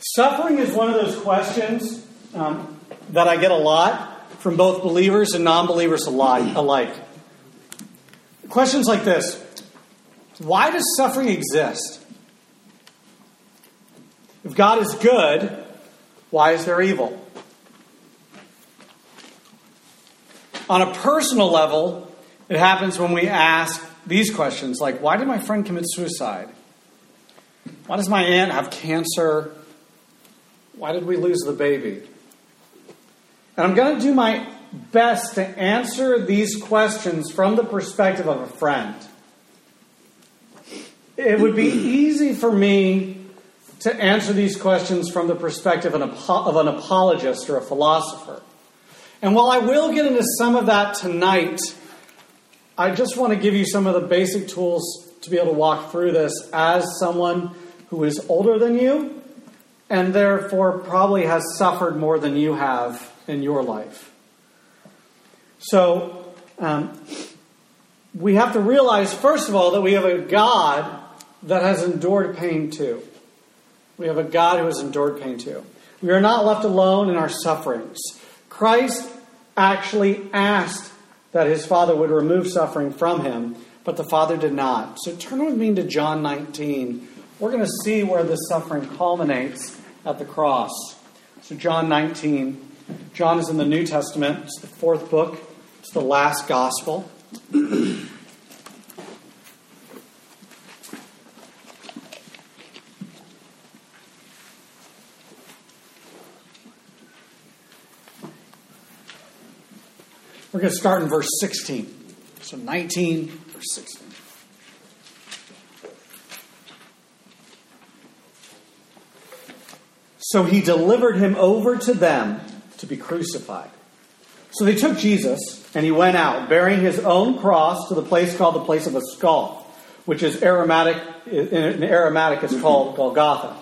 [0.00, 2.78] Suffering is one of those questions um,
[3.10, 6.94] that I get a lot from both believers and non believers alike.
[8.48, 9.42] Questions like this
[10.38, 12.00] Why does suffering exist?
[14.44, 15.64] If God is good,
[16.30, 17.20] why is there evil?
[20.70, 22.14] On a personal level,
[22.48, 26.48] it happens when we ask these questions like, Why did my friend commit suicide?
[27.88, 29.54] Why does my aunt have cancer?
[30.78, 32.02] Why did we lose the baby?
[33.56, 34.48] And I'm going to do my
[34.92, 38.94] best to answer these questions from the perspective of a friend.
[41.16, 43.26] It would be easy for me
[43.80, 48.40] to answer these questions from the perspective of an apologist or a philosopher.
[49.20, 51.60] And while I will get into some of that tonight,
[52.76, 55.58] I just want to give you some of the basic tools to be able to
[55.58, 57.56] walk through this as someone
[57.88, 59.17] who is older than you
[59.90, 64.12] and therefore probably has suffered more than you have in your life.
[65.58, 66.98] So, um,
[68.14, 71.02] we have to realize, first of all, that we have a God
[71.44, 73.02] that has endured pain too.
[73.96, 75.64] We have a God who has endured pain too.
[76.00, 77.98] We are not left alone in our sufferings.
[78.48, 79.08] Christ
[79.56, 80.92] actually asked
[81.32, 84.98] that his Father would remove suffering from him, but the Father did not.
[85.00, 87.06] So turn with me to John 19.
[87.38, 89.77] We're going to see where this suffering culminates
[90.08, 90.72] at the cross.
[91.42, 92.64] So, John 19.
[93.12, 95.38] John is in the New Testament, it's the fourth book,
[95.80, 97.10] it's the last gospel.
[110.50, 111.94] We're going to start in verse 16.
[112.40, 114.07] So 19, verse 16.
[120.28, 122.42] So he delivered him over to them
[122.78, 123.70] to be crucified.
[124.50, 128.36] So they took Jesus, and he went out, bearing his own cross to the place
[128.36, 129.66] called the place of a skull,
[130.04, 133.56] which is Aramaic, in Aramaic is called Golgotha.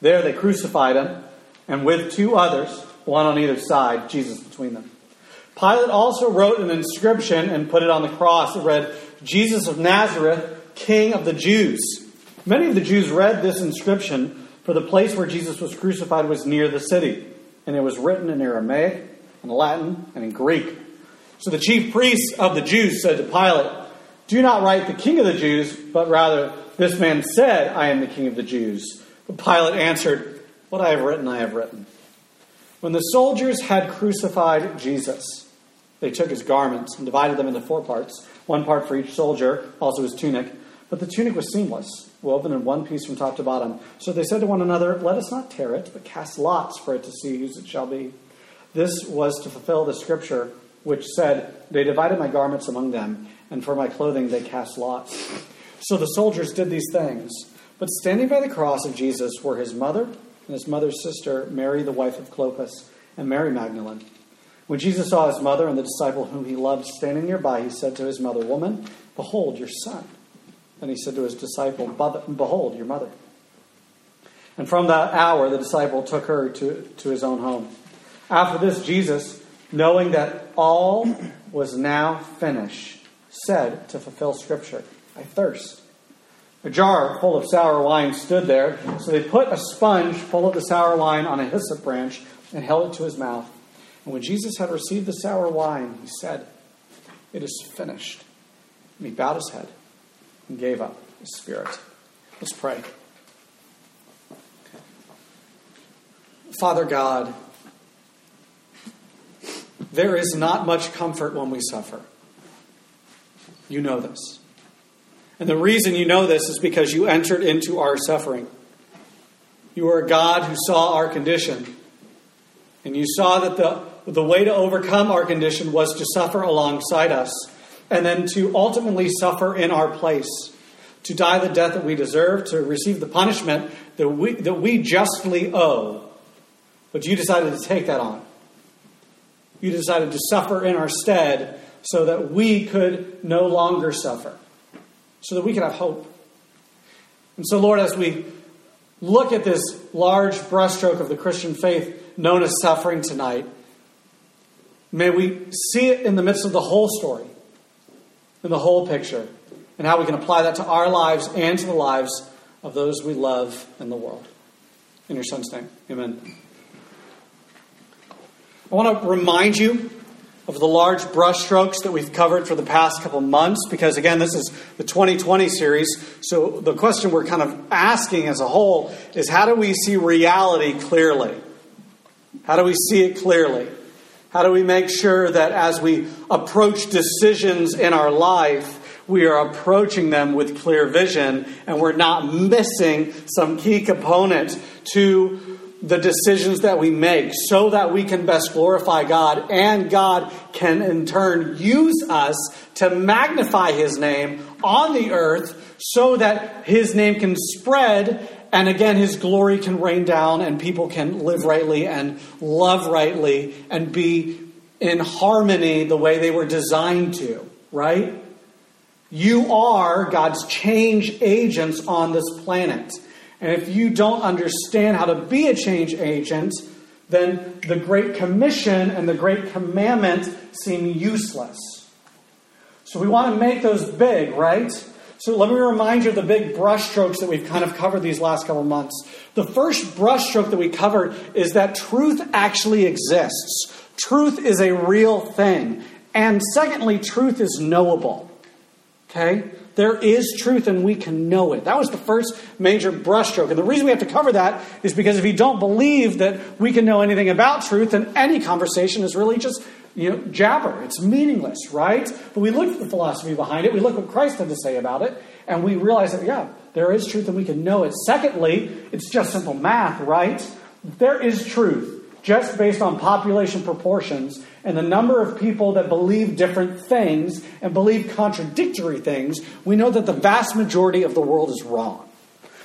[0.00, 1.22] There they crucified him,
[1.68, 2.70] and with two others,
[3.04, 4.90] one on either side, Jesus between them.
[5.58, 8.56] Pilate also wrote an inscription and put it on the cross.
[8.56, 11.80] It read, Jesus of Nazareth, King of the Jews.
[12.46, 16.46] Many of the Jews read this inscription for the place where Jesus was crucified was
[16.46, 17.26] near the city,
[17.66, 19.04] and it was written in Aramaic,
[19.42, 20.76] in Latin, and in Greek.
[21.38, 23.72] So the chief priests of the Jews said to Pilate,
[24.28, 28.00] Do not write the king of the Jews, but rather, this man said, I am
[28.00, 29.02] the king of the Jews.
[29.26, 31.86] But Pilate answered, What I have written, I have written.
[32.80, 35.48] When the soldiers had crucified Jesus,
[36.00, 39.72] they took his garments and divided them into four parts, one part for each soldier,
[39.80, 40.52] also his tunic.
[40.90, 43.80] But the tunic was seamless woven in one piece from top to bottom.
[43.98, 46.94] So they said to one another, Let us not tear it, but cast lots for
[46.94, 48.14] it to see whose it shall be.
[48.74, 50.50] This was to fulfill the scripture
[50.84, 55.42] which said, They divided my garments among them, and for my clothing they cast lots.
[55.80, 57.30] So the soldiers did these things.
[57.78, 61.82] But standing by the cross of Jesus were his mother and his mother's sister, Mary,
[61.82, 62.70] the wife of Clopas,
[63.16, 64.04] and Mary Magdalene.
[64.66, 67.96] When Jesus saw his mother and the disciple whom he loved standing nearby, he said
[67.96, 70.06] to his mother, Woman, behold your son.
[70.82, 73.08] And he said to his disciple, Behold, your mother.
[74.58, 77.68] And from that hour, the disciple took her to, to his own home.
[78.28, 81.16] After this, Jesus, knowing that all
[81.52, 82.98] was now finished,
[83.46, 84.82] said to fulfill Scripture,
[85.16, 85.80] I thirst.
[86.64, 90.54] A jar full of sour wine stood there, so they put a sponge full of
[90.54, 92.22] the sour wine on a hyssop branch
[92.52, 93.48] and held it to his mouth.
[94.04, 96.46] And when Jesus had received the sour wine, he said,
[97.32, 98.24] It is finished.
[98.98, 99.68] And he bowed his head
[100.56, 101.78] gave up his spirit.
[102.40, 102.80] Let's pray.
[106.60, 107.34] Father God,
[109.92, 112.00] there is not much comfort when we suffer.
[113.68, 114.38] You know this.
[115.40, 118.46] And the reason you know this is because you entered into our suffering.
[119.74, 121.76] You are a God who saw our condition.
[122.84, 127.12] And you saw that the, the way to overcome our condition was to suffer alongside
[127.12, 127.32] us
[127.90, 130.51] and then to ultimately suffer in our place,
[131.04, 134.78] to die the death that we deserve, to receive the punishment that we, that we
[134.78, 136.08] justly owe.
[136.92, 138.24] But you decided to take that on.
[139.60, 144.36] You decided to suffer in our stead so that we could no longer suffer,
[145.20, 146.08] so that we could have hope.
[147.36, 148.24] And so, Lord, as we
[149.00, 149.62] look at this
[149.92, 153.46] large brushstroke of the Christian faith known as suffering tonight,
[154.92, 157.24] may we see it in the midst of the whole story
[158.44, 159.28] in the whole picture
[159.82, 162.30] and how we can apply that to our lives and to the lives
[162.62, 164.24] of those we love in the world.
[165.08, 165.68] In your son's name.
[165.90, 166.20] Amen.
[168.70, 169.90] I want to remind you
[170.46, 174.36] of the large brushstrokes that we've covered for the past couple months because, again, this
[174.36, 175.88] is the 2020 series.
[176.20, 179.96] So, the question we're kind of asking as a whole is how do we see
[179.96, 181.34] reality clearly?
[182.44, 183.66] How do we see it clearly?
[184.30, 189.48] How do we make sure that as we approach decisions in our life, we are
[189.48, 194.58] approaching them with clear vision and we're not missing some key component
[194.92, 200.32] to the decisions that we make so that we can best glorify God and God
[200.52, 202.36] can in turn use us
[202.74, 208.96] to magnify His name on the earth so that His name can spread and again
[208.96, 214.38] His glory can rain down and people can live rightly and love rightly and be
[214.78, 218.21] in harmony the way they were designed to, right?
[219.14, 222.94] You are God's change agents on this planet.
[223.42, 226.54] And if you don't understand how to be a change agent,
[227.10, 231.58] then the Great Commission and the Great Commandment seem useless.
[232.84, 234.72] So we want to make those big, right?
[235.18, 238.18] So let me remind you of the big brushstrokes that we've kind of covered these
[238.18, 239.06] last couple months.
[239.34, 243.78] The first brushstroke that we covered is that truth actually exists.
[243.98, 245.84] Truth is a real thing.
[246.14, 248.30] And secondly, truth is knowable.
[249.12, 249.50] Okay?
[249.74, 251.64] There is truth and we can know it.
[251.64, 253.50] That was the first major brushstroke.
[253.50, 256.58] And the reason we have to cover that is because if you don't believe that
[256.60, 259.62] we can know anything about truth, then any conversation is really just
[259.94, 260.82] you know, jabber.
[260.82, 262.10] It's meaningless, right?
[262.32, 264.76] But we look at the philosophy behind it, we look what Christ had to say
[264.76, 267.92] about it, and we realize that, yeah, there is truth and we can know it.
[268.06, 270.50] Secondly, it's just simple math, right?
[270.82, 271.91] There is truth
[272.22, 277.74] just based on population proportions and the number of people that believe different things and
[277.74, 282.08] believe contradictory things, we know that the vast majority of the world is wrong.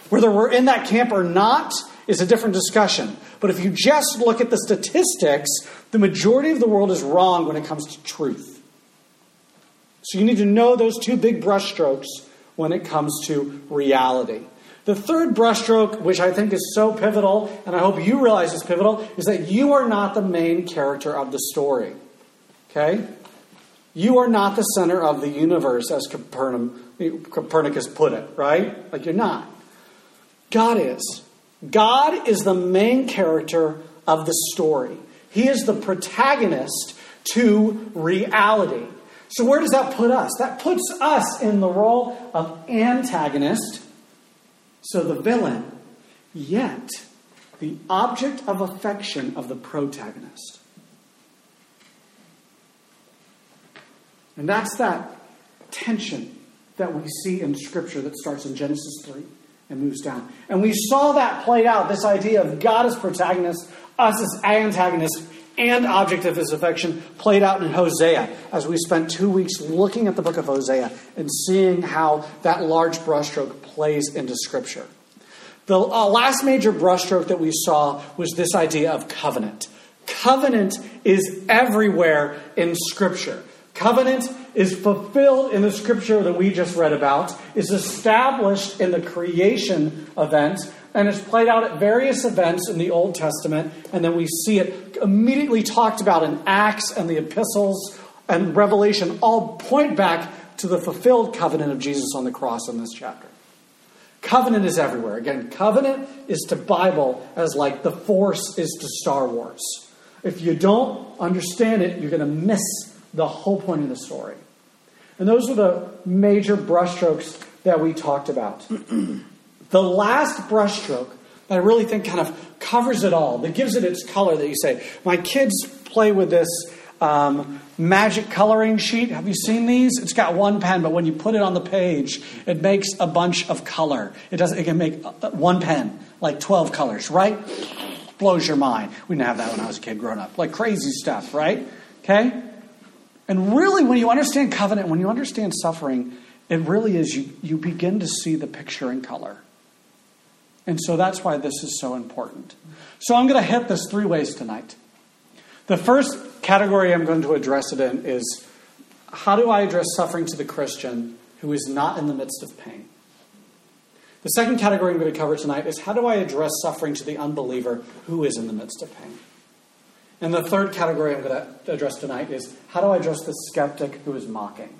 [0.09, 1.73] Whether we're in that camp or not
[2.05, 3.17] is a different discussion.
[3.39, 5.49] But if you just look at the statistics,
[5.91, 8.61] the majority of the world is wrong when it comes to truth.
[10.03, 12.05] So you need to know those two big brushstrokes
[12.55, 14.41] when it comes to reality.
[14.87, 18.63] The third brushstroke, which I think is so pivotal, and I hope you realize is
[18.63, 21.93] pivotal, is that you are not the main character of the story.
[22.71, 23.05] Okay?
[23.93, 28.89] You are not the center of the universe, as Copernicus put it, right?
[28.93, 29.45] Like you're not.
[30.51, 31.21] God is.
[31.69, 34.95] God is the main character of the story.
[35.29, 36.97] He is the protagonist
[37.33, 38.85] to reality.
[39.27, 40.31] So, where does that put us?
[40.39, 43.81] That puts us in the role of antagonist
[44.87, 45.69] so the villain,
[46.33, 46.89] yet
[47.59, 50.59] the object of affection of the protagonist.
[54.37, 55.11] And that's that
[55.71, 56.39] tension
[56.77, 59.23] that we see in Scripture that starts in Genesis 3
[59.69, 60.31] and moves down.
[60.47, 63.69] And we saw that played out this idea of God as protagonist,
[63.99, 65.21] us as antagonist,
[65.57, 70.07] and object of his affection played out in Hosea as we spent two weeks looking
[70.07, 74.85] at the book of Hosea and seeing how that large brushstroke plays into Scripture.
[75.65, 79.67] The uh, last major brushstroke that we saw was this idea of covenant.
[80.05, 83.43] Covenant is everywhere in Scripture.
[83.73, 88.99] Covenant is fulfilled in the scripture that we just read about, is established in the
[88.99, 90.59] creation event,
[90.93, 94.59] and it's played out at various events in the Old Testament, and then we see
[94.59, 100.67] it immediately talked about in Acts and the epistles and Revelation, all point back to
[100.67, 103.27] the fulfilled covenant of Jesus on the cross in this chapter.
[104.21, 105.15] Covenant is everywhere.
[105.17, 109.61] Again, covenant is to Bible as like the force is to Star Wars.
[110.23, 112.61] If you don't understand it, you're going to miss
[113.13, 114.35] the whole point of the story.
[115.19, 118.65] And those are the major brushstrokes that we talked about.
[119.69, 121.09] the last brushstroke
[121.47, 124.47] that I really think kind of covers it all, that gives it its color, that
[124.47, 126.47] you say, my kids play with this
[126.99, 129.09] um, magic coloring sheet.
[129.09, 129.99] Have you seen these?
[130.01, 133.07] It's got one pen, but when you put it on the page, it makes a
[133.07, 134.11] bunch of color.
[134.31, 134.51] It does.
[134.51, 137.37] It can make uh, one pen, like twelve colors, right?
[138.17, 138.91] Blows your mind.
[139.07, 140.37] We didn't have that when I was a kid growing up.
[140.37, 141.67] Like crazy stuff, right?
[142.03, 142.41] Okay.
[143.27, 146.17] And really, when you understand covenant, when you understand suffering,
[146.49, 149.37] it really is you, you begin to see the picture in color.
[150.67, 152.55] And so that's why this is so important.
[152.99, 154.75] So I'm going to hit this three ways tonight.
[155.67, 158.45] The first category I'm going to address it in is
[159.11, 162.57] how do I address suffering to the Christian who is not in the midst of
[162.57, 162.89] pain?
[164.23, 167.03] The second category I'm going to cover tonight is how do I address suffering to
[167.05, 169.19] the unbeliever who is in the midst of pain?
[170.19, 173.33] And the third category I'm going to address tonight is how do I address the
[173.49, 174.73] skeptic who is mocking?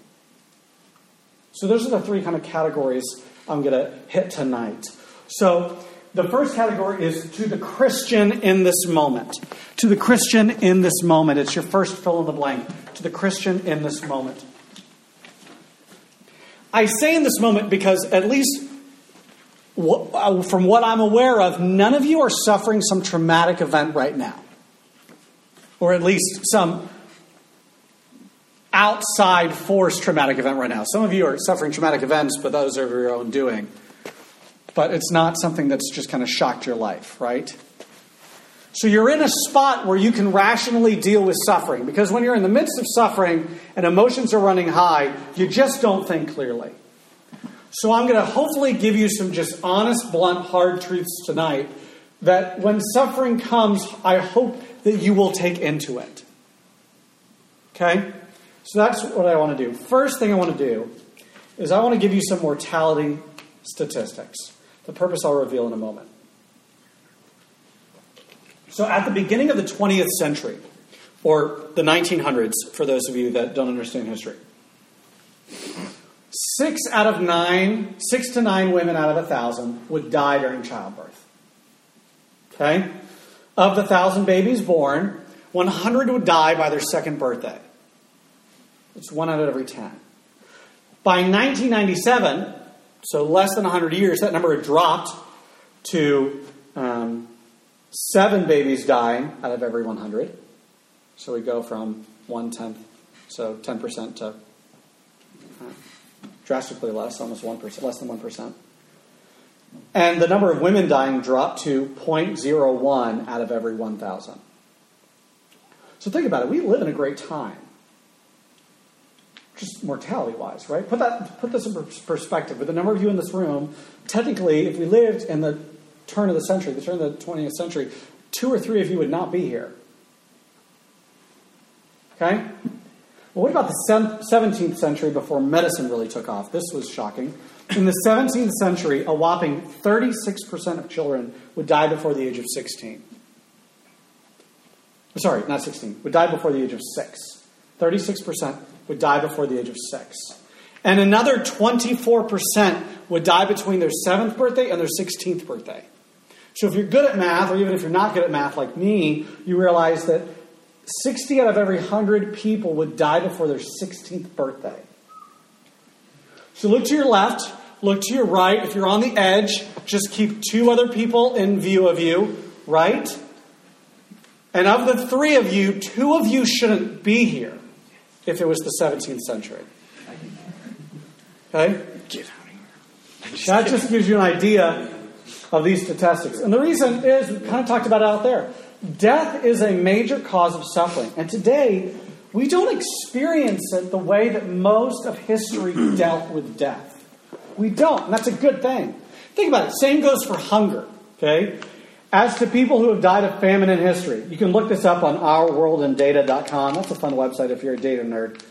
[1.53, 3.05] So those are the three kind of categories
[3.47, 4.87] I'm going to hit tonight.
[5.27, 5.77] So
[6.17, 9.37] The first category is to the Christian in this moment.
[9.77, 11.37] To the Christian in this moment.
[11.37, 12.67] It's your first fill in the blank.
[12.95, 14.43] To the Christian in this moment.
[16.73, 18.63] I say in this moment because, at least
[19.77, 24.17] uh, from what I'm aware of, none of you are suffering some traumatic event right
[24.17, 24.41] now.
[25.79, 26.89] Or at least some
[28.73, 30.83] outside force traumatic event right now.
[30.83, 33.67] Some of you are suffering traumatic events, but those are of your own doing.
[34.77, 37.51] But it's not something that's just kind of shocked your life, right?
[38.73, 41.87] So you're in a spot where you can rationally deal with suffering.
[41.87, 45.81] Because when you're in the midst of suffering and emotions are running high, you just
[45.81, 46.69] don't think clearly.
[47.71, 51.67] So I'm going to hopefully give you some just honest, blunt, hard truths tonight
[52.21, 56.23] that when suffering comes, I hope that you will take into it.
[57.73, 58.13] Okay?
[58.65, 59.73] So that's what I want to do.
[59.73, 60.91] First thing I want to do
[61.57, 63.17] is I want to give you some mortality
[63.63, 64.53] statistics.
[64.87, 66.09] The purpose I'll reveal in a moment.
[68.69, 70.57] So, at the beginning of the 20th century,
[71.23, 74.35] or the 1900s, for those of you that don't understand history,
[76.31, 80.63] six out of nine, six to nine women out of a thousand would die during
[80.63, 81.25] childbirth.
[82.53, 82.91] Okay?
[83.55, 87.59] Of the thousand babies born, 100 would die by their second birthday.
[88.95, 89.91] It's one out of every 10.
[91.03, 92.53] By 1997,
[93.03, 95.11] so less than 100 years, that number had dropped
[95.91, 97.27] to um,
[97.91, 100.37] seven babies dying out of every 100.
[101.15, 102.77] So we go from one tenth,
[103.27, 104.33] so 10% to uh,
[106.45, 108.53] drastically less, almost 1%, less than 1%.
[109.93, 114.39] And the number of women dying dropped to 0.01 out of every 1,000.
[115.99, 116.49] So think about it.
[116.49, 117.57] We live in a great time
[119.57, 120.87] just mortality wise, right?
[120.87, 121.73] Put that put this in
[122.05, 122.59] perspective.
[122.59, 123.75] With the number of you in this room,
[124.07, 125.59] technically, if we lived in the
[126.05, 127.91] turn of the century, the turn of the 20th century,
[128.31, 129.73] two or three of you would not be here.
[132.15, 132.45] Okay?
[133.33, 136.51] Well, what about the 17th century before medicine really took off?
[136.51, 137.35] This was shocking.
[137.75, 142.45] In the 17th century, a whopping 36% of children would die before the age of
[142.51, 143.03] 16.
[145.17, 147.19] Sorry, not 16, would die before the age of 6.
[147.79, 150.15] 36% would die before the age of six.
[150.83, 155.83] And another 24% would die between their seventh birthday and their 16th birthday.
[156.53, 158.77] So if you're good at math, or even if you're not good at math like
[158.77, 160.21] me, you realize that
[161.03, 164.81] 60 out of every 100 people would die before their 16th birthday.
[166.53, 168.63] So look to your left, look to your right.
[168.63, 173.07] If you're on the edge, just keep two other people in view of you, right?
[174.53, 177.57] And of the three of you, two of you shouldn't be here
[178.27, 179.63] if it was the 17th century.
[181.53, 181.81] Okay?
[182.09, 182.45] Get out
[183.23, 183.45] of here.
[183.47, 184.93] That just gives you an idea
[185.51, 186.39] of these statistics.
[186.39, 188.51] And the reason is, we kind of talked about it out there.
[188.97, 191.11] Death is a major cause of suffering.
[191.17, 191.95] And today,
[192.33, 196.93] we don't experience it the way that most of history dealt with death.
[197.57, 198.93] We don't, and that's a good thing.
[199.33, 199.73] Think about it.
[199.79, 200.87] Same goes for hunger.
[201.17, 201.59] Okay?
[202.11, 205.03] As to people who have died of famine in history, you can look this up
[205.03, 206.75] on ourworldindata.com.
[206.75, 208.41] That's a fun website if you're a data nerd.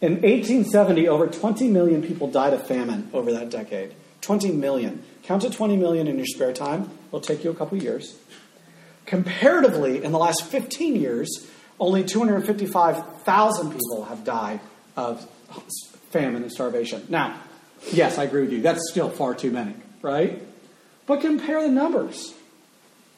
[0.00, 3.94] In 1870, over 20 million people died of famine over that decade.
[4.22, 5.02] 20 million.
[5.22, 6.90] Count to 20 million in your spare time.
[7.08, 8.16] It'll take you a couple years.
[9.06, 11.46] Comparatively, in the last 15 years,
[11.78, 14.60] only 255,000 people have died
[14.96, 15.24] of
[16.10, 17.06] famine and starvation.
[17.08, 17.40] Now,
[17.92, 18.60] yes, I agree with you.
[18.60, 20.42] That's still far too many, right?
[21.06, 22.34] But compare the numbers.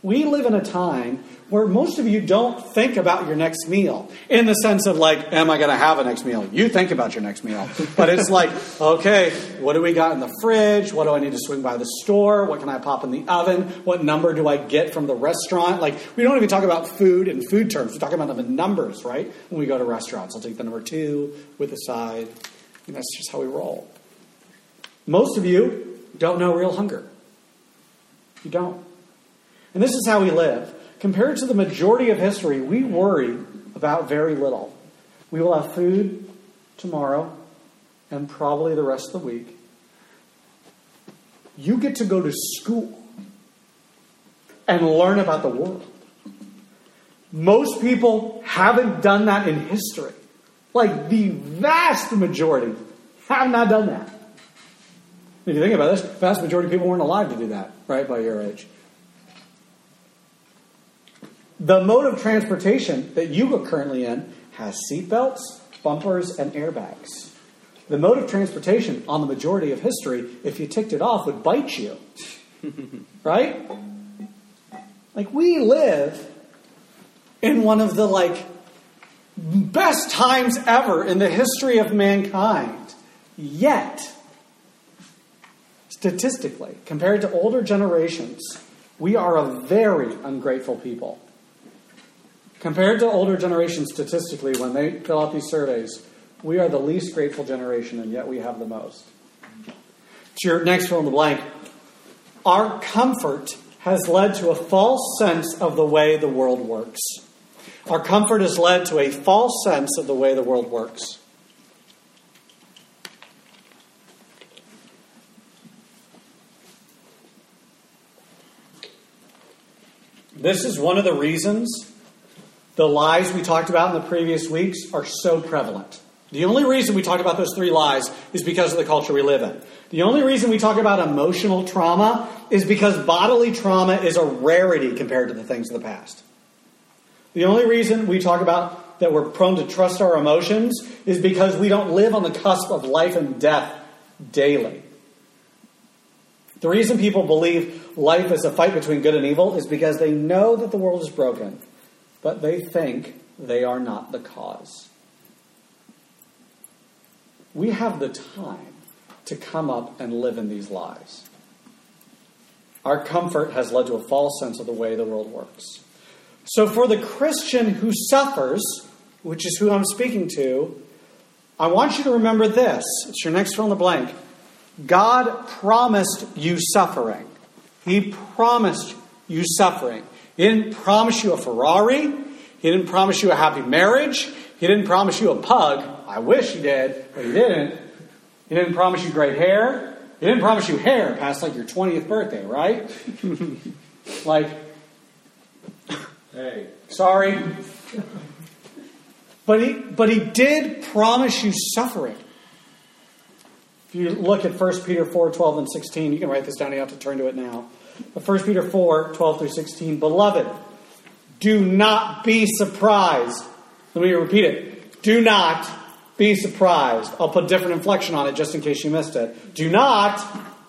[0.02, 4.08] We live in a time where most of you don't think about your next meal
[4.28, 6.48] in the sense of like, am I going to have a next meal?
[6.52, 7.68] You think about your next meal.
[7.96, 9.30] But it's like, okay,
[9.60, 10.92] what do we got in the fridge?
[10.92, 12.46] What do I need to swing by the store?
[12.46, 13.64] What can I pop in the oven?
[13.84, 15.82] What number do I get from the restaurant?
[15.82, 17.92] Like, we don't even talk about food in food terms.
[17.92, 19.30] We talk about them in numbers, right?
[19.50, 22.28] When we go to restaurants, I'll take the number two with a side.
[22.86, 23.90] And that's just how we roll.
[25.06, 27.06] Most of you don't know real hunger.
[28.44, 28.89] You don't.
[29.74, 30.74] And this is how we live.
[30.98, 33.38] Compared to the majority of history, we worry
[33.74, 34.76] about very little.
[35.30, 36.28] We will have food
[36.76, 37.36] tomorrow
[38.10, 39.56] and probably the rest of the week.
[41.56, 43.02] You get to go to school
[44.66, 45.84] and learn about the world.
[47.32, 50.12] Most people haven't done that in history.
[50.74, 52.74] Like the vast majority
[53.28, 54.08] have not done that.
[55.46, 58.06] If you think about this, vast majority of people weren't alive to do that, right,
[58.06, 58.66] by your age.
[61.60, 65.40] The mode of transportation that you are currently in has seatbelts,
[65.82, 67.34] bumpers, and airbags.
[67.90, 71.42] The mode of transportation on the majority of history, if you ticked it off, would
[71.42, 71.98] bite you.
[73.24, 73.70] right?
[75.14, 76.32] Like we live
[77.42, 78.46] in one of the like
[79.36, 82.94] best times ever in the history of mankind.
[83.36, 84.10] Yet,
[85.90, 88.40] statistically, compared to older generations,
[88.98, 91.18] we are a very ungrateful people.
[92.60, 96.06] Compared to older generations, statistically, when they fill out these surveys,
[96.42, 99.06] we are the least grateful generation, and yet we have the most.
[99.66, 101.40] To your next fill in the blank,
[102.44, 107.00] our comfort has led to a false sense of the way the world works.
[107.88, 111.18] Our comfort has led to a false sense of the way the world works.
[120.36, 121.90] This is one of the reasons
[122.80, 126.00] the lies we talked about in the previous weeks are so prevalent.
[126.30, 129.20] The only reason we talk about those three lies is because of the culture we
[129.20, 129.60] live in.
[129.90, 134.94] The only reason we talk about emotional trauma is because bodily trauma is a rarity
[134.94, 136.22] compared to the things of the past.
[137.34, 141.58] The only reason we talk about that we're prone to trust our emotions is because
[141.58, 143.78] we don't live on the cusp of life and death
[144.32, 144.82] daily.
[146.60, 150.12] The reason people believe life is a fight between good and evil is because they
[150.12, 151.60] know that the world is broken,
[152.22, 154.88] but they think they are not the cause.
[157.54, 158.74] We have the time
[159.24, 161.28] to come up and live in these lies.
[162.84, 165.64] Our comfort has led to a false sense of the way the world works.
[166.44, 168.62] So, for the Christian who suffers,
[169.22, 170.80] which is who I'm speaking to,
[171.58, 172.84] I want you to remember this.
[173.06, 174.14] It's your next fill in the blank.
[174.86, 177.26] God promised you suffering.
[177.84, 178.94] He promised
[179.28, 180.04] you suffering.
[180.40, 182.00] He didn't promise you a Ferrari.
[182.00, 184.24] He didn't promise you a happy marriage.
[184.58, 185.84] He didn't promise you a pug.
[186.08, 187.78] I wish he did, but he didn't.
[188.48, 189.98] He didn't promise you great hair.
[190.18, 192.90] He didn't promise you hair past like your 20th birthday, right?
[194.24, 194.48] like,
[196.32, 196.68] Hey.
[196.88, 197.38] Sorry.
[199.44, 202.16] But he, but he did promise you suffering.
[203.88, 206.72] If you look at 1 Peter 4 12 and 16, you can write this down,
[206.72, 207.68] you have to turn to it now.
[208.14, 210.46] But 1 Peter 4 12 through 16, Beloved,
[211.38, 213.44] do not be surprised.
[213.94, 215.02] Let me repeat it.
[215.02, 215.68] Do not
[216.16, 217.12] be surprised.
[217.18, 219.54] I'll put different inflection on it just in case you missed it.
[219.54, 220.22] Do not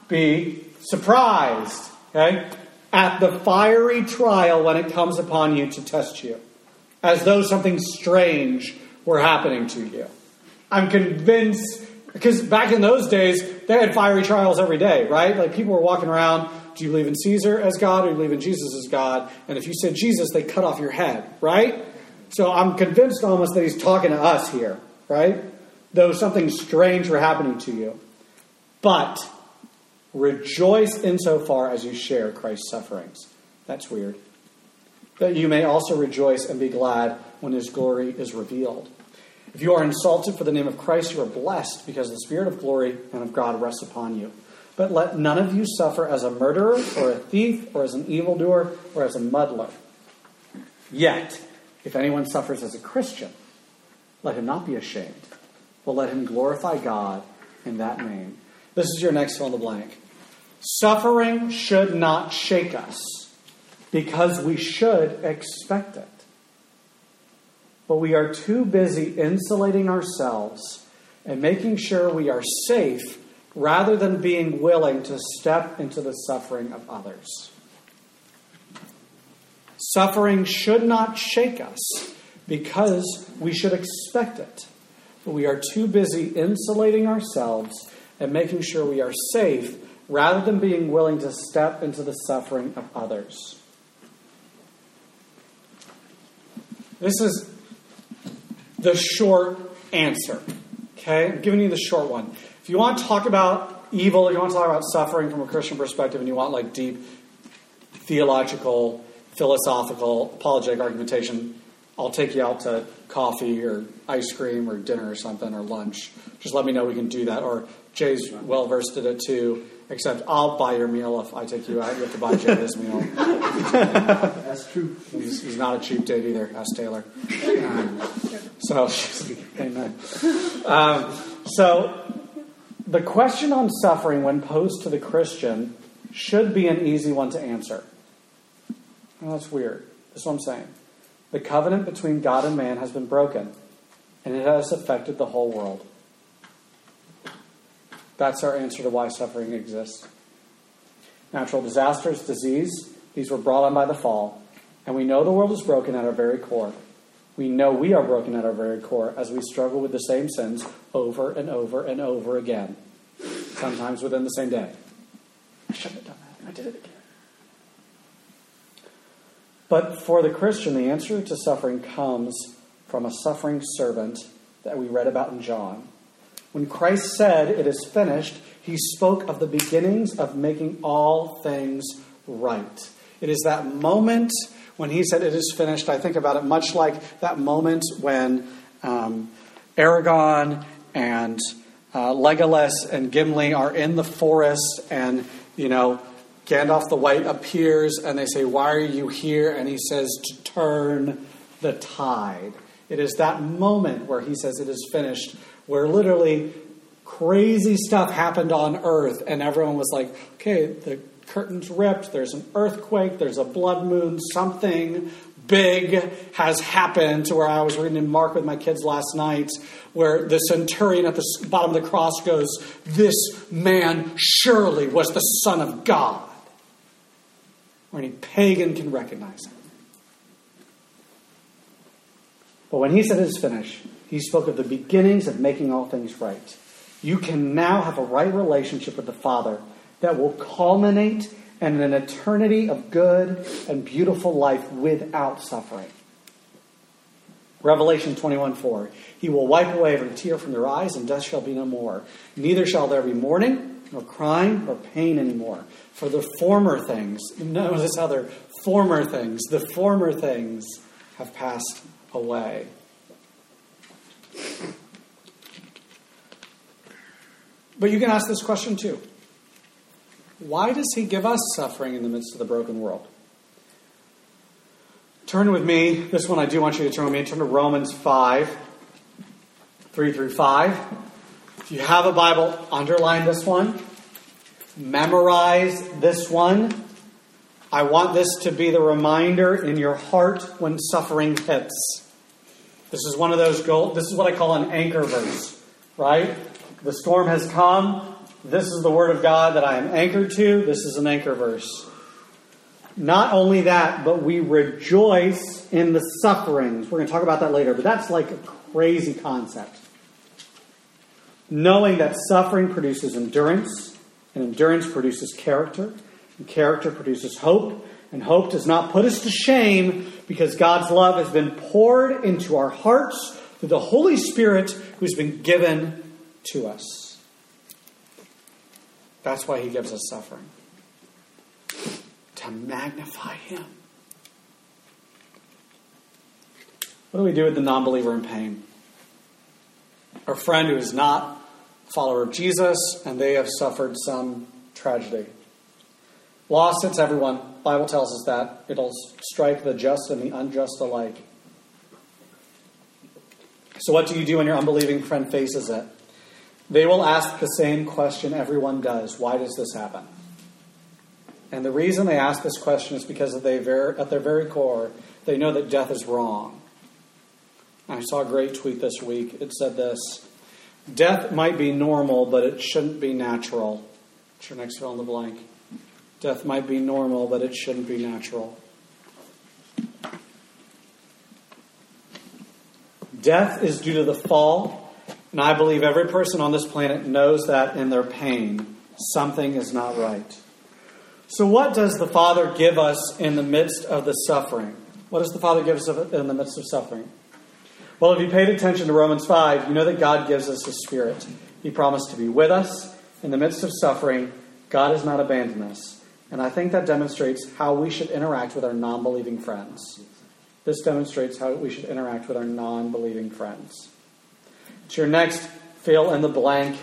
[0.07, 1.89] be surprised.
[2.15, 2.49] Okay?
[2.93, 6.39] at the fiery trial when it comes upon you to test you,
[7.01, 10.05] as though something strange were happening to you.
[10.71, 15.35] I'm convinced, because back in those days, they had fiery trials every day, right?
[15.35, 18.15] Like people were walking around, do you believe in Caesar as God or do you
[18.15, 19.31] believe in Jesus as God?
[19.47, 21.85] And if you said Jesus, they cut off your head, right?
[22.29, 25.43] So I'm convinced almost that he's talking to us here, right?
[25.93, 27.99] Though something strange were happening to you.
[28.81, 29.19] But
[30.13, 33.27] Rejoice insofar as you share Christ's sufferings.
[33.65, 34.17] That's weird.
[35.19, 38.89] That you may also rejoice and be glad when his glory is revealed.
[39.53, 42.47] If you are insulted for the name of Christ, you are blessed because the Spirit
[42.47, 44.31] of glory and of God rests upon you.
[44.75, 48.05] But let none of you suffer as a murderer, or a thief, or as an
[48.07, 49.69] evildoer, or as a muddler.
[50.91, 51.41] Yet,
[51.83, 53.31] if anyone suffers as a Christian,
[54.23, 55.27] let him not be ashamed,
[55.85, 57.23] but let him glorify God
[57.65, 58.37] in that name.
[58.75, 59.97] This is your next fill in the blank.
[60.61, 63.01] Suffering should not shake us
[63.91, 66.07] because we should expect it.
[67.87, 70.85] But we are too busy insulating ourselves
[71.25, 73.17] and making sure we are safe
[73.55, 77.51] rather than being willing to step into the suffering of others.
[79.77, 82.13] Suffering should not shake us
[82.47, 84.67] because we should expect it.
[85.25, 90.59] But we are too busy insulating ourselves and making sure we are safe rather than
[90.59, 93.59] being willing to step into the suffering of others.
[96.99, 97.49] This is
[98.77, 99.57] the short
[99.91, 100.41] answer.
[100.97, 101.31] Okay?
[101.31, 102.35] I'm giving you the short one.
[102.63, 105.41] If you want to talk about evil, if you want to talk about suffering from
[105.41, 107.03] a Christian perspective, and you want like deep
[107.93, 111.59] theological, philosophical, apologetic argumentation,
[111.97, 116.11] I'll take you out to coffee or ice cream or dinner or something or lunch.
[116.39, 117.41] Just let me know we can do that.
[117.41, 119.67] Or Jay's well versed at it too.
[119.89, 121.95] Except I'll buy your meal if I take you out.
[121.97, 123.01] You have to buy Jay this meal.
[123.71, 124.95] That's true.
[125.11, 126.49] He's, he's, not a cheap date either.
[126.55, 127.03] Ask Taylor.
[127.61, 127.99] Um,
[128.59, 128.87] so,
[129.59, 129.95] amen.
[130.65, 132.20] Um, so,
[132.87, 135.75] the question on suffering, when posed to the Christian,
[136.11, 137.83] should be an easy one to answer.
[139.21, 139.85] Well, that's weird.
[140.09, 140.67] That's what I'm saying.
[141.31, 143.53] The covenant between God and man has been broken,
[144.25, 145.85] and it has affected the whole world.
[148.17, 150.07] That's our answer to why suffering exists.
[151.33, 154.41] natural disasters, disease, these were brought on by the fall.
[154.85, 156.73] And we know the world is broken at our very core.
[157.41, 160.29] We know we are broken at our very core as we struggle with the same
[160.29, 162.75] sins over and over and over again,
[163.55, 164.71] sometimes within the same day.
[165.67, 166.47] I shouldn't have done that.
[166.47, 166.91] I did it again.
[169.69, 172.39] But for the Christian, the answer to suffering comes
[172.87, 174.19] from a suffering servant
[174.61, 175.87] that we read about in John.
[176.51, 181.85] When Christ said, It is finished, he spoke of the beginnings of making all things
[182.27, 182.89] right.
[183.19, 184.31] It is that moment
[184.77, 185.89] when he said, It is finished.
[185.89, 188.47] I think about it much like that moment when
[188.83, 189.29] um,
[189.77, 191.39] Aragorn and
[191.93, 195.99] uh, Legolas and Gimli are in the forest and, you know,
[196.45, 199.51] Gandalf the White appears and they say, Why are you here?
[199.51, 201.25] And he says, To turn
[201.61, 202.53] the tide.
[202.89, 205.35] It is that moment where he says, It is finished,
[205.67, 206.53] where literally
[207.05, 212.45] crazy stuff happened on earth and everyone was like, Okay, the curtain's ripped, there's an
[212.55, 215.11] earthquake, there's a blood moon, something
[215.47, 219.49] big has happened to where I was reading in Mark with my kids last night,
[219.93, 222.47] where the centurion at the bottom of the cross goes,
[222.85, 223.15] This
[223.51, 226.27] man surely was the Son of God
[227.91, 229.53] or any pagan can recognize him.
[232.69, 233.79] But when he said it is finished,
[234.09, 236.57] he spoke of the beginnings of making all things right.
[237.01, 239.59] You can now have a right relationship with the Father
[240.01, 245.87] that will culminate in an eternity of good and beautiful life without suffering.
[247.63, 248.89] Revelation 21 4.
[249.19, 252.03] He will wipe away every tear from their eyes, and death shall be no more.
[252.35, 255.63] Neither shall there be mourning, nor crying, nor pain anymore
[256.01, 258.23] for the former things, notice other
[258.63, 260.65] former things, the former things
[261.17, 262.65] have passed away.
[267.79, 268.99] But you can ask this question too.
[270.41, 273.07] Why does he give us suffering in the midst of the broken world?
[275.27, 277.45] Turn with me, this one I do want you to turn with me, turn to
[277.45, 278.57] Romans 5,
[279.93, 280.79] 3 through 5.
[281.59, 283.79] If you have a Bible, underline this one
[284.77, 286.73] memorize this one.
[287.71, 292.07] I want this to be the reminder in your heart when suffering hits.
[292.89, 295.61] This is one of those gold, this is what I call an anchor verse,
[295.97, 296.35] right?
[296.83, 298.15] The storm has come.
[298.43, 300.65] This is the word of God that I am anchored to.
[300.65, 301.87] This is an anchor verse.
[302.97, 306.89] Not only that, but we rejoice in the sufferings.
[306.89, 308.37] We're going to talk about that later, but that's like a
[308.71, 309.77] crazy concept.
[311.49, 313.97] Knowing that suffering produces endurance,
[314.33, 315.93] and endurance produces character,
[316.37, 321.23] and character produces hope, and hope does not put us to shame because God's love
[321.23, 326.03] has been poured into our hearts through the Holy Spirit who's been given
[326.51, 327.00] to us.
[329.23, 330.49] That's why He gives us suffering
[332.35, 333.65] to magnify Him.
[337.11, 338.63] What do we do with the non believer in pain?
[340.27, 341.41] Our friend who is not
[341.87, 345.27] a follower of Jesus, and they have suffered some tragedy.
[346.49, 347.39] Loss hits everyone.
[347.63, 348.65] Bible tells us that.
[348.67, 351.17] It'll strike the just and the unjust alike.
[353.79, 355.85] So, what do you do when your unbelieving friend faces it?
[356.71, 360.07] They will ask the same question everyone does Why does this happen?
[361.51, 364.91] And the reason they ask this question is because at their very core,
[365.25, 366.61] they know that death is wrong.
[367.89, 369.41] I saw a great tweet this week.
[369.41, 369.99] It said this
[370.91, 373.85] Death might be normal, but it shouldn't be natural.
[374.37, 375.39] What's your next fill in the blank?
[376.21, 378.57] Death might be normal, but it shouldn't be natural.
[383.19, 384.80] Death is due to the fall,
[385.31, 388.77] and I believe every person on this planet knows that in their pain,
[389.13, 390.37] something is not right.
[391.27, 394.75] So, what does the Father give us in the midst of the suffering?
[395.09, 397.09] What does the Father give us in the midst of suffering?
[398.01, 400.83] Well, if you paid attention to Romans 5, you know that God gives us His
[400.85, 401.25] Spirit.
[401.63, 404.31] He promised to be with us in the midst of suffering.
[404.69, 406.03] God has not abandoned us.
[406.31, 410.01] And I think that demonstrates how we should interact with our non believing friends.
[410.65, 413.89] This demonstrates how we should interact with our non believing friends.
[414.91, 415.39] It's your next
[415.83, 416.77] fill in the blank.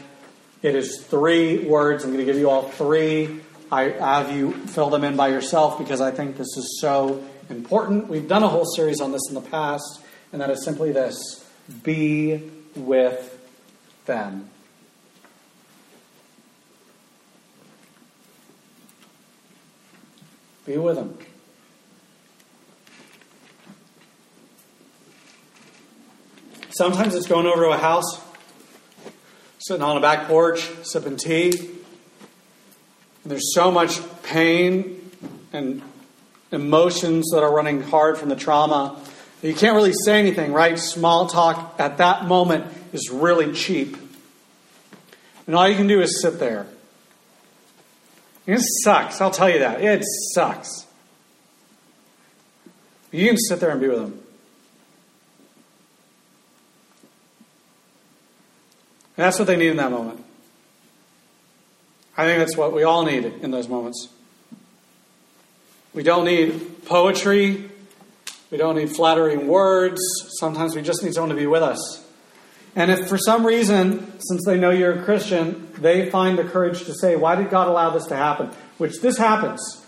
[0.63, 2.05] It is three words.
[2.05, 3.41] I'm going to give you all three.
[3.71, 8.09] I have you fill them in by yourself because I think this is so important.
[8.09, 10.01] We've done a whole series on this in the past
[10.33, 11.47] and that is simply this
[11.83, 13.47] be with
[14.07, 14.49] them.
[20.65, 21.19] Be with them.
[26.71, 28.21] Sometimes it's going over to a house,
[29.59, 31.51] sitting on a back porch, sipping tea.
[31.51, 35.11] And there's so much pain
[35.53, 35.83] and
[36.53, 39.01] emotions that are running hard from the trauma.
[39.43, 40.79] You can't really say anything, right?
[40.79, 43.97] Small talk at that moment is really cheap.
[45.47, 46.67] And all you can do is sit there.
[48.47, 49.81] It sucks, I'll tell you that.
[49.83, 50.05] It
[50.35, 50.87] sucks.
[53.11, 54.21] You can sit there and be with them.
[59.19, 60.25] And that's what they need in that moment.
[62.17, 64.09] I think that's what we all need in those moments.
[65.93, 67.69] We don't need poetry.
[68.53, 70.01] We don't need flattering words.
[70.39, 72.07] Sometimes we just need someone to be with us.
[72.77, 76.85] And if for some reason, since they know you're a Christian, they find the courage
[76.85, 78.51] to say, Why did God allow this to happen?
[78.77, 79.85] Which this happens.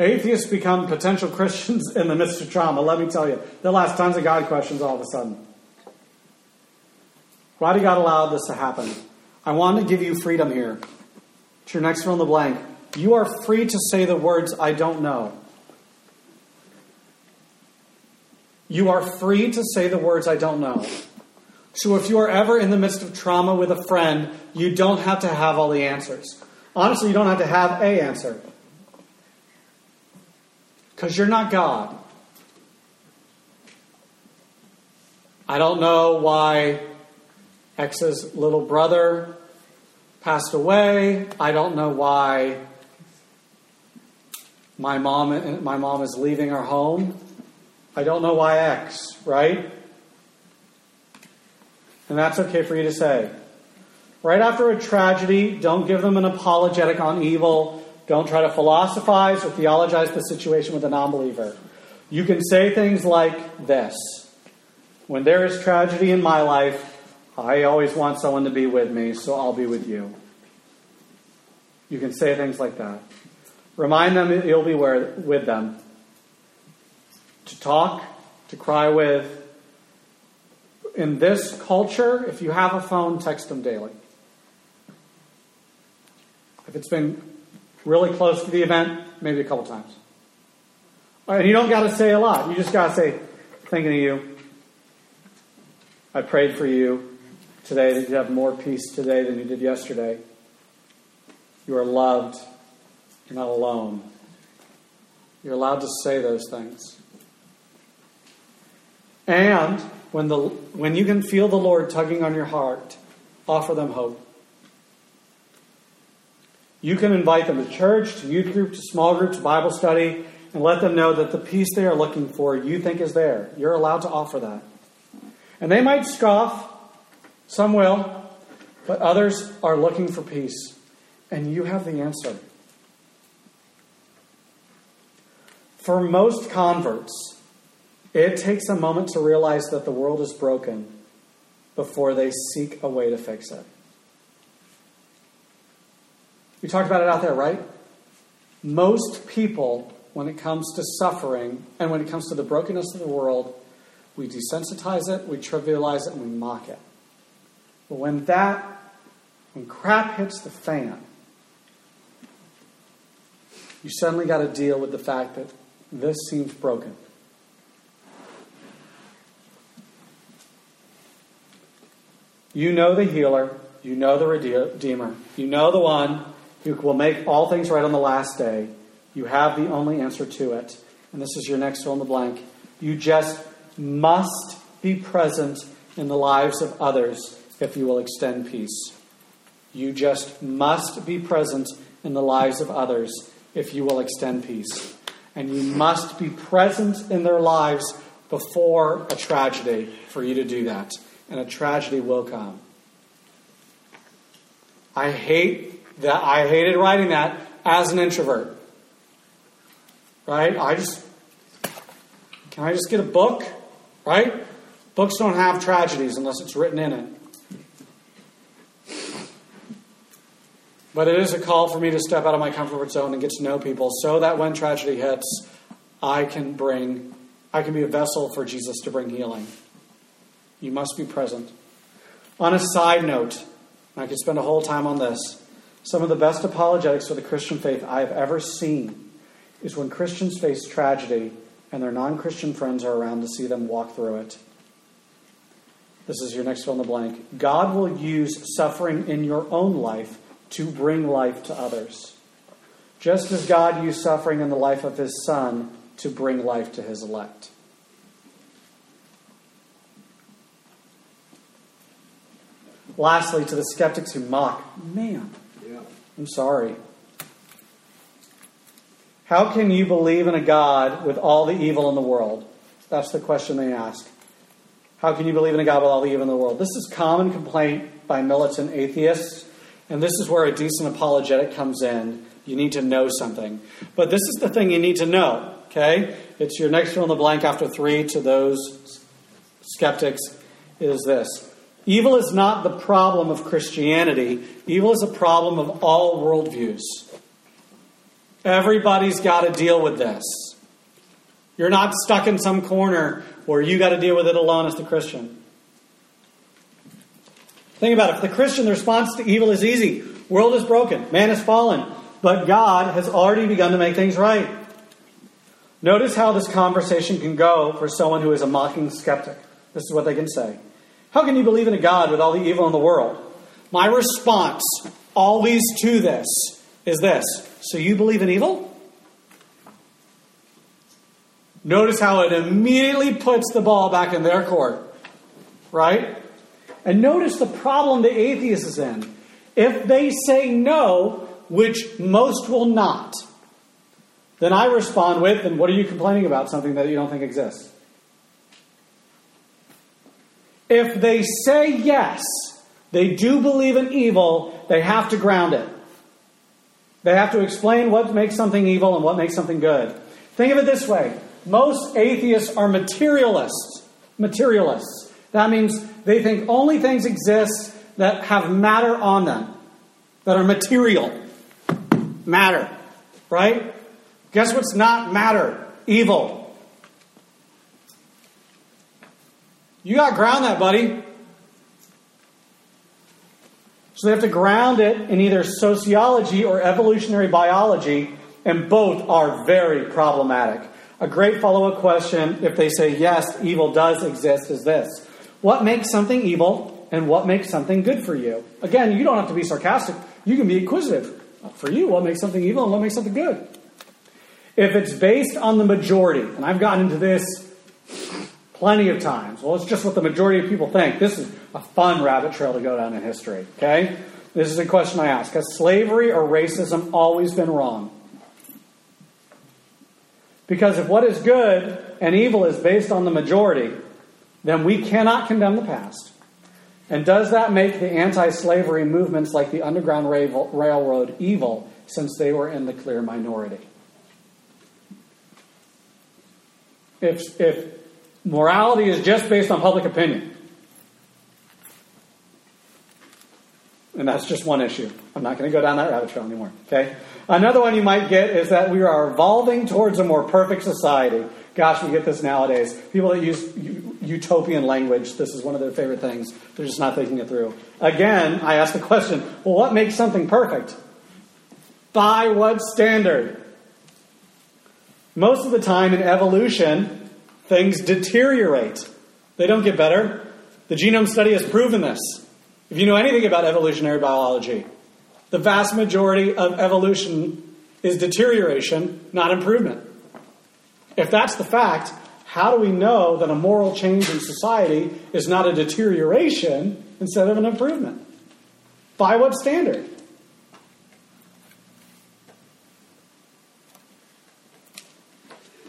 [0.00, 2.80] Atheists become potential Christians in the midst of trauma.
[2.80, 5.46] Let me tell you, they'll ask tons of God questions all of a sudden.
[7.62, 8.92] Why did God allow this to happen?
[9.46, 10.80] I want to give you freedom here.
[11.66, 12.58] To your next fill in the blank.
[12.96, 15.32] You are free to say the words, I don't know.
[18.66, 20.84] You are free to say the words, I don't know.
[21.74, 24.98] So if you are ever in the midst of trauma with a friend, you don't
[24.98, 26.42] have to have all the answers.
[26.74, 28.40] Honestly, you don't have to have a answer.
[30.96, 31.96] Because you're not God.
[35.48, 36.80] I don't know why
[37.78, 39.36] X's little brother
[40.20, 41.28] passed away.
[41.40, 42.58] I don't know why
[44.78, 47.18] my mom my mom is leaving our home.
[47.94, 49.70] I don't know why X, right?
[52.08, 53.30] And that's okay for you to say.
[54.22, 57.84] Right after a tragedy, don't give them an apologetic on evil.
[58.06, 61.56] Don't try to philosophize or theologize the situation with a non believer.
[62.10, 63.96] You can say things like this
[65.06, 66.91] When there is tragedy in my life,
[67.36, 70.14] I always want someone to be with me, so I'll be with you.
[71.88, 73.00] You can say things like that.
[73.76, 75.78] Remind them that you'll be with them.
[77.46, 78.02] To talk,
[78.48, 79.38] to cry with.
[80.94, 83.92] In this culture, if you have a phone, text them daily.
[86.68, 87.22] If it's been
[87.86, 89.94] really close to the event, maybe a couple times.
[91.26, 92.50] Uh, and you don't got to say a lot.
[92.50, 93.18] You just got to say,
[93.66, 94.38] thinking of you.
[96.14, 97.11] I prayed for you
[97.64, 100.18] today that you have more peace today than you did yesterday.
[101.66, 102.38] You are loved.
[103.28, 104.02] You're not alone.
[105.42, 107.00] You're allowed to say those things.
[109.26, 112.96] And when, the, when you can feel the Lord tugging on your heart,
[113.48, 114.20] offer them hope.
[116.80, 120.24] You can invite them to church, to youth group, to small group, to Bible study,
[120.52, 123.50] and let them know that the peace they are looking for you think is there.
[123.56, 124.62] You're allowed to offer that.
[125.60, 126.71] And they might scoff,
[127.52, 128.30] some will,
[128.86, 130.78] but others are looking for peace.
[131.30, 132.36] And you have the answer.
[135.76, 137.40] For most converts,
[138.14, 140.86] it takes a moment to realize that the world is broken
[141.76, 143.64] before they seek a way to fix it.
[146.62, 147.60] We talked about it out there, right?
[148.62, 153.00] Most people, when it comes to suffering and when it comes to the brokenness of
[153.00, 153.54] the world,
[154.16, 156.78] we desensitize it, we trivialize it, and we mock it.
[157.92, 158.64] But when that,
[159.52, 160.98] when crap hits the fan,
[163.84, 165.52] you suddenly got to deal with the fact that
[165.92, 166.96] this seems broken.
[172.54, 176.24] You know the healer, you know the redeemer, you know the one
[176.64, 178.68] who will make all things right on the last day.
[179.12, 180.82] You have the only answer to it.
[181.12, 182.42] And this is your next fill in the blank.
[182.80, 183.38] You just
[183.76, 185.58] must be present
[185.98, 188.92] in the lives of others if you will extend peace.
[189.72, 191.68] You just must be present
[192.04, 193.12] in the lives of others
[193.54, 194.96] if you will extend peace.
[195.34, 197.84] And you must be present in their lives
[198.28, 200.92] before a tragedy for you to do that.
[201.30, 202.58] And a tragedy will come.
[204.94, 208.56] I hate that I hated writing that as an introvert.
[210.26, 210.56] Right?
[210.56, 211.06] I just
[212.50, 213.44] can I just get a book?
[214.04, 214.44] Right?
[214.94, 217.21] Books don't have tragedies unless it's written in it.
[220.94, 223.20] But it is a call for me to step out of my comfort zone and
[223.20, 225.48] get to know people so that when tragedy hits,
[226.02, 227.14] I can bring,
[227.52, 229.46] I can be a vessel for Jesus to bring healing.
[230.60, 231.50] You must be present.
[232.38, 233.44] On a side note,
[233.96, 235.42] I could spend a whole time on this.
[235.82, 239.10] Some of the best apologetics for the Christian faith I have ever seen
[239.62, 241.32] is when Christians face tragedy
[241.70, 244.38] and their non Christian friends are around to see them walk through it.
[246.06, 247.38] This is your next fill in the blank.
[247.38, 250.18] God will use suffering in your own life
[250.52, 252.14] to bring life to others.
[253.00, 256.82] just as God used suffering in the life of his Son to bring life to
[256.82, 257.50] his elect.
[262.96, 264.62] Lastly, to the skeptics who mock,
[264.94, 265.30] man,
[265.68, 265.80] Yeah.
[266.18, 266.76] I'm sorry.
[269.24, 272.44] How can you believe in a God with all the evil in the world?
[272.90, 274.06] That's the question they ask.
[274.98, 276.58] How can you believe in a God with all the evil in the world?
[276.58, 279.46] This is common complaint by militant atheists,
[279.92, 282.24] and this is where a decent apologetic comes in.
[282.46, 283.60] You need to know something.
[283.94, 286.16] But this is the thing you need to know, okay?
[286.38, 289.04] It's your next fill in the blank after three to those
[289.60, 290.22] skeptics
[290.80, 291.28] is this.
[291.84, 294.42] Evil is not the problem of Christianity.
[294.66, 296.80] Evil is a problem of all worldviews.
[298.46, 300.24] Everybody's got to deal with this.
[301.58, 304.74] You're not stuck in some corner where you got to deal with it alone as
[304.74, 305.41] the Christian.
[307.82, 308.20] Think about it.
[308.20, 310.04] For the Christian, the response to evil is easy.
[310.28, 311.04] World is broken.
[311.10, 311.84] Man is fallen.
[312.22, 314.48] But God has already begun to make things right.
[315.82, 319.36] Notice how this conversation can go for someone who is a mocking skeptic.
[319.74, 320.56] This is what they can say.
[321.10, 323.18] How can you believe in a God with all the evil in the world?
[323.72, 324.62] My response
[325.16, 326.28] always to this
[326.86, 327.24] is this
[327.62, 328.72] So you believe in evil?
[331.64, 334.94] Notice how it immediately puts the ball back in their court,
[335.72, 336.21] right?
[336.84, 339.14] And notice the problem the atheist is in.
[339.54, 343.14] If they say no, which most will not,
[344.38, 346.50] then I respond with, then what are you complaining about?
[346.50, 347.70] Something that you don't think exists.
[350.68, 352.22] If they say yes,
[352.90, 355.68] they do believe in evil, they have to ground it.
[357.02, 359.94] They have to explain what makes something evil and what makes something good.
[360.36, 363.86] Think of it this way most atheists are materialists.
[364.18, 365.11] Materialists.
[365.32, 369.52] That means they think only things exist that have matter on them,
[370.24, 371.10] that are material.
[372.24, 372.70] Matter.
[373.28, 373.74] Right?
[374.32, 375.66] Guess what's not matter?
[375.86, 376.54] Evil.
[379.82, 381.02] You got ground that, buddy.
[383.94, 388.14] So they have to ground it in either sociology or evolutionary biology,
[388.44, 390.68] and both are very problematic.
[391.00, 394.88] A great follow up question, if they say yes, evil does exist, is this
[395.42, 398.44] What makes something evil and what makes something good for you?
[398.62, 401.20] Again, you don't have to be sarcastic, you can be inquisitive.
[401.54, 403.46] For you, what makes something evil and what makes something good?
[404.56, 407.52] If it's based on the majority, and I've gotten into this
[408.54, 411.00] plenty of times, well, it's just what the majority of people think.
[411.00, 413.96] This is a fun rabbit trail to go down in history, okay?
[414.34, 417.90] This is a question I ask Has slavery or racism always been wrong?
[420.46, 423.74] Because if what is good and evil is based on the majority,
[424.44, 426.12] then we cannot condemn the past.
[426.90, 432.32] And does that make the anti slavery movements like the Underground Railroad evil since they
[432.32, 433.58] were in the clear minority?
[437.00, 437.80] If, if
[438.24, 440.36] morality is just based on public opinion,
[443.98, 446.52] and that's just one issue, I'm not going to go down that rabbit trail anymore,
[446.66, 446.94] okay?
[447.28, 451.24] Another one you might get is that we are evolving towards a more perfect society.
[451.54, 452.74] Gosh, we get this nowadays.
[452.92, 453.42] People that use
[454.02, 456.32] utopian language, this is one of their favorite things.
[456.56, 457.54] They're just not thinking it through.
[457.80, 460.76] Again, I ask the question well, what makes something perfect?
[461.92, 463.38] By what standard?
[465.14, 467.10] Most of the time in evolution,
[467.46, 468.88] things deteriorate.
[469.36, 470.26] They don't get better.
[470.68, 472.00] The genome study has proven this.
[472.70, 474.64] If you know anything about evolutionary biology,
[475.28, 479.86] the vast majority of evolution is deterioration, not improvement.
[480.96, 481.92] If that's the fact,
[482.32, 487.28] how do we know that a moral change in society is not a deterioration instead
[487.28, 488.06] of an improvement?
[488.96, 489.86] By what standard?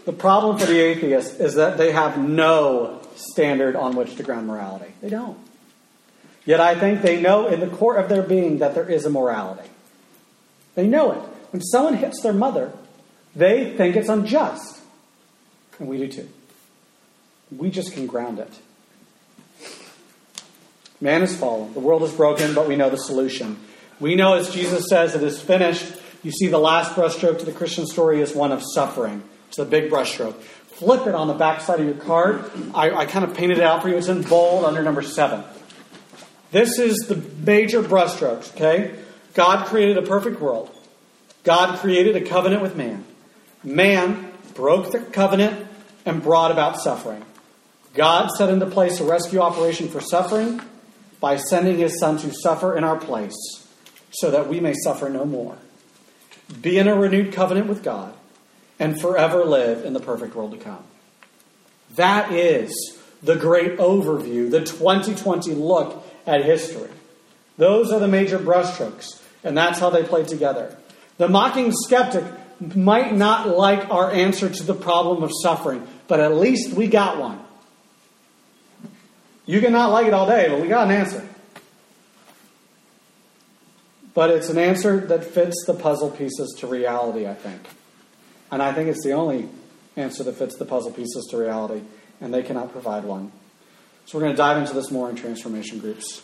[0.05, 4.47] The problem for the atheist is that they have no standard on which to ground
[4.47, 4.93] morality.
[5.01, 5.37] They don't.
[6.45, 9.09] Yet I think they know in the core of their being that there is a
[9.09, 9.67] morality.
[10.75, 11.19] They know it.
[11.51, 12.71] When someone hits their mother,
[13.35, 14.79] they think it's unjust.
[15.77, 16.29] And we do too.
[17.57, 18.51] We just can ground it.
[21.01, 21.73] Man is fallen.
[21.73, 23.59] The world is broken, but we know the solution.
[23.99, 25.93] We know, as Jesus says, it is finished.
[26.23, 29.21] You see, the last brushstroke to the Christian story is one of suffering.
[29.49, 30.35] It's the big brushstroke.
[30.35, 32.49] Flip it on the back side of your card.
[32.73, 33.97] I, I kind of painted it out for you.
[33.97, 35.43] It's in bold under number seven.
[36.51, 38.95] This is the major brushstrokes, okay?
[39.33, 40.73] God created a perfect world.
[41.43, 43.03] God created a covenant with man.
[43.63, 45.67] Man broke the covenant
[46.05, 47.25] and brought about suffering.
[47.93, 50.61] God set into place a rescue operation for suffering
[51.19, 53.35] by sending his son to suffer in our place
[54.11, 55.57] so that we may suffer no more.
[56.61, 58.13] be in a renewed covenant with God,
[58.79, 60.83] and forever live in the perfect world to come.
[61.95, 66.89] That is the great overview, the 2020 look at history.
[67.57, 70.77] Those are the major brushstrokes, and that's how they play together.
[71.17, 72.25] The mocking skeptic
[72.75, 77.17] might not like our answer to the problem of suffering, but at least we got
[77.17, 77.39] one.
[79.45, 81.27] You can not like it all day, but we got an answer.
[84.13, 87.61] But it's an answer that fits the puzzle pieces to reality, I think.
[88.51, 89.49] And I think it's the only
[89.97, 91.81] answer that fits the puzzle pieces to reality,
[92.21, 93.31] and they cannot provide one.
[94.05, 96.21] So we're going to dive into this more in transformation groups.